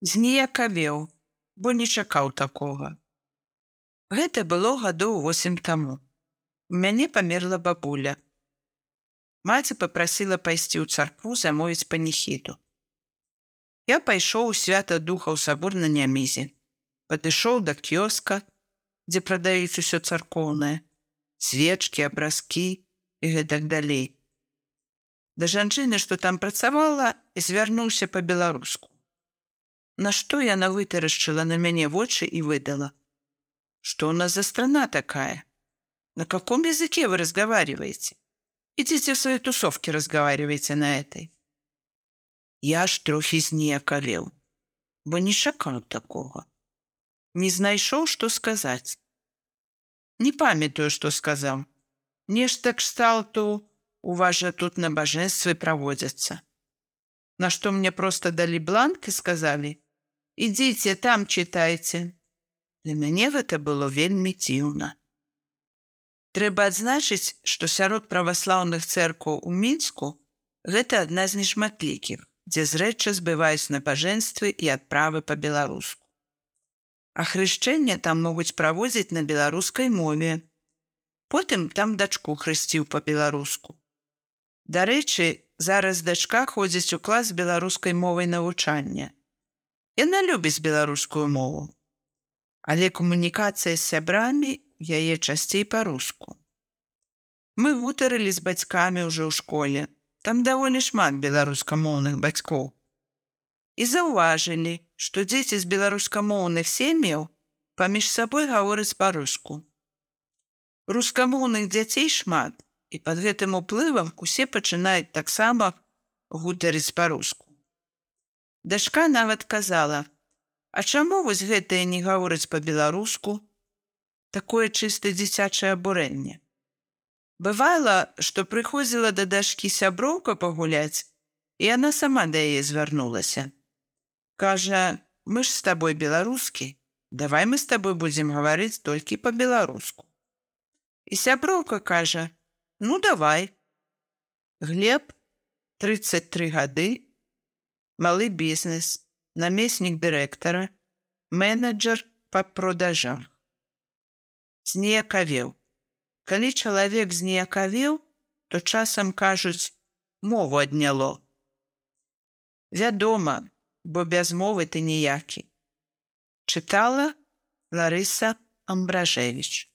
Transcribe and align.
зніякавеў, 0.00 1.08
бо 1.56 1.72
не 1.72 1.86
чакаў 1.86 2.30
такога. 2.32 2.96
Гэта 4.10 4.44
было 4.44 4.76
гадоў 4.80 5.20
восем 5.20 5.58
таму. 5.58 5.98
У 6.70 6.76
мяне 6.76 7.08
памерла 7.08 7.58
бабуля. 7.58 8.16
Маці 9.44 9.74
попрасіла 9.74 10.38
пайсці 10.38 10.80
ў 10.80 10.86
царкву 10.86 11.34
замовіць 11.34 11.88
паніхіду. 11.88 12.56
Я 13.88 14.00
пайшоў 14.00 14.52
у 14.52 14.54
свята 14.54 14.98
духа 14.98 15.32
ў 15.32 15.40
сабор 15.40 15.74
на 15.74 15.88
нямізе, 15.88 16.52
падышоў 17.08 17.64
да 17.64 17.72
кёска, 17.72 18.42
дзе 19.08 19.24
прадаюць 19.24 19.80
усё 19.80 20.00
царкоўнае, 20.00 20.84
свечкі, 21.40 22.04
абразкі 22.08 22.84
і 23.24 23.26
гэтак 23.32 23.64
далей. 23.72 24.12
Да 25.40 25.48
жанчыны, 25.48 25.96
што 26.02 26.20
там 26.20 26.36
працавала, 26.38 27.14
звярнуўся 27.32 28.08
па-беларуску. 28.12 28.92
Нашто 29.97 30.39
яна 30.41 30.69
вытарашчыла 30.69 31.43
на 31.43 31.57
мяне 31.57 31.87
вочы 31.87 32.25
і 32.25 32.41
выдала. 32.41 32.93
Что 33.81 34.09
у 34.09 34.11
нас 34.11 34.33
за 34.33 34.43
страна 34.43 34.87
такая? 34.87 35.45
На 36.15 36.25
каком 36.25 36.63
языке 36.63 37.07
вы 37.07 37.17
разговариваете? 37.17 38.15
Идите 38.75 39.13
в 39.13 39.17
свои 39.17 39.39
тусовки 39.39 39.91
разговаривайте 39.91 40.75
на 40.75 40.99
этой. 40.99 41.31
Я 42.61 42.87
ж 42.87 43.03
трохи 43.03 43.39
зніякалеў, 43.39 44.31
бо 45.05 45.19
не 45.19 45.33
чакаў 45.33 45.81
такога. 45.81 46.45
Не 47.33 47.49
знайшоў, 47.49 48.07
што 48.07 48.29
сказаць. 48.29 48.97
Не 50.19 50.31
памятаю, 50.31 50.89
што 50.89 51.11
сказаў. 51.11 51.65
Нешта 52.27 52.73
кшталту 52.73 53.69
у 54.01 54.13
вас 54.15 54.37
жа 54.39 54.51
тут 54.51 54.77
набажэнствы 54.77 55.55
праводзяцца. 55.55 56.41
Нашто 57.37 57.71
мне 57.71 57.91
проста 57.91 58.31
далі 58.31 58.59
бланк 58.59 59.07
і 59.07 59.11
сказалі: « 59.11 59.86
Ідзіце 60.38 60.94
там 60.94 61.26
чытайце. 61.26 62.14
Для 62.86 62.94
мяне 62.94 63.26
гэта 63.34 63.58
было 63.58 63.88
вельмі 63.90 64.30
дзіўна. 64.38 64.94
Трэба 66.38 66.68
адзначыць, 66.70 67.34
што 67.42 67.66
сярод 67.66 68.06
праваслаўных 68.12 68.86
цэркваў 68.86 69.40
у 69.42 69.50
мінску 69.50 70.12
гэта 70.62 71.02
адна 71.08 71.26
з 71.26 71.42
нешматлікіх, 71.42 72.22
дзе 72.46 72.66
зрэча 72.70 73.16
збываюць 73.18 73.74
набажэнствы 73.74 74.54
і 74.54 74.70
адправы 74.76 75.24
па-беларуску. 75.32 76.06
А 77.18 77.26
хрышчэнне 77.26 77.98
там 77.98 78.22
могуць 78.22 78.54
праводзіць 78.54 79.10
на 79.10 79.26
беларускай 79.26 79.90
мове. 79.90 80.38
Потым 81.26 81.66
там 81.68 81.98
дачку 81.98 82.38
хрысціў 82.38 82.86
па-беларуску. 82.86 83.74
Дарэчы, 84.70 85.42
зараз 85.58 86.06
дачка 86.06 86.46
ходзіць 86.46 86.94
у 86.94 87.02
клас 87.02 87.34
беларускай 87.34 87.92
мовай 88.06 88.30
навучання. 88.30 89.10
Яна 89.98 90.22
любіць 90.22 90.62
беларускую 90.62 91.26
мову. 91.26 91.62
Але 92.62 92.88
камунікацыя 92.98 93.74
з 93.74 93.82
сябрамі 93.82 94.50
яе 94.78 95.16
часцей 95.18 95.64
па-руску. 95.64 96.36
Мы 97.58 97.72
гутарылі 97.80 98.30
з 98.30 98.44
бацькамі 98.46 99.08
ўжо 99.08 99.26
ў 99.26 99.34
школе. 99.34 99.82
Там 100.22 100.44
даволі 100.46 100.78
шмат 100.88 101.18
беларускамоўных 101.24 102.20
бацькоў. 102.22 102.70
І 103.74 103.88
заўважылі, 103.94 104.76
што 104.94 105.26
дзеці 105.26 105.58
з 105.58 105.66
беларускамоўных 105.74 106.70
сем'яў 106.70 107.26
паміж 107.74 108.06
сабой 108.06 108.46
гавораць 108.46 108.94
па-руску. 109.02 109.66
Рускамоўных 110.86 111.66
дзяцей 111.74 112.06
шмат, 112.06 112.54
і 112.94 113.02
пад 113.02 113.18
гэтым 113.26 113.58
уплывам 113.58 114.14
усе 114.14 114.46
пачынаюць 114.46 115.10
таксама 115.10 115.74
гутарыць 116.30 116.94
па-руску. 116.94 117.47
Дашка 118.68 119.08
нават 119.08 119.44
казала: 119.44 120.04
«А 120.76 120.82
чаму 120.82 121.22
вось 121.24 121.40
гэтае 121.40 121.84
не 121.88 122.02
гаворыць 122.04 122.52
па-беларуску, 122.52 123.40
такое 124.36 124.68
чыста 124.68 125.08
дзіцячае 125.08 125.70
абурэнне. 125.76 126.34
Бывала, 127.40 128.12
што 128.18 128.44
прыходзіла 128.44 129.14
да 129.16 129.24
дашкі 129.24 129.72
сяброўка 129.72 130.36
пагуляць, 130.36 131.08
і 131.56 131.70
яна 131.70 131.92
сама 132.00 132.26
да 132.34 132.44
яе 132.44 132.60
звярнулася. 132.60 133.46
Кажа: 134.36 135.00
«Мы 135.32 135.48
ж 135.48 135.56
з 135.56 135.64
табой 135.64 135.96
беларускі, 136.04 136.68
давай 137.08 137.48
мы 137.48 137.56
з 137.56 137.72
табой 137.72 137.96
будзем 137.96 138.36
гаварыць 138.36 138.84
толькі 138.84 139.22
па-беларуску. 139.24 140.04
І 141.08 141.16
сяброўка 141.16 141.80
кажа: 141.80 142.28
«Ну 142.84 143.00
давай. 143.00 143.48
Глеб 144.60 145.12
33 145.80 146.52
гады, 146.52 147.07
малы 147.98 148.28
бізнес, 148.28 149.06
намеснік 149.34 149.98
дырэктара, 150.02 150.68
менеджер 151.30 152.06
па 152.30 152.42
продажах 152.42 153.26
зніякавеў. 154.68 155.54
Калі 156.28 156.52
чалавек 156.52 157.12
зніякавеў, 157.12 158.00
то 158.48 158.60
часам 158.60 159.12
кажуць 159.12 159.72
мову 160.22 160.60
адняло. 160.60 161.22
Вядома, 162.70 163.48
бо 163.84 164.04
без 164.04 164.32
мовы 164.32 164.66
ты 164.66 164.84
ніякі. 164.84 165.48
Чытала 166.44 167.14
Ларыса 167.72 168.36
Амбражевич. 168.66 169.72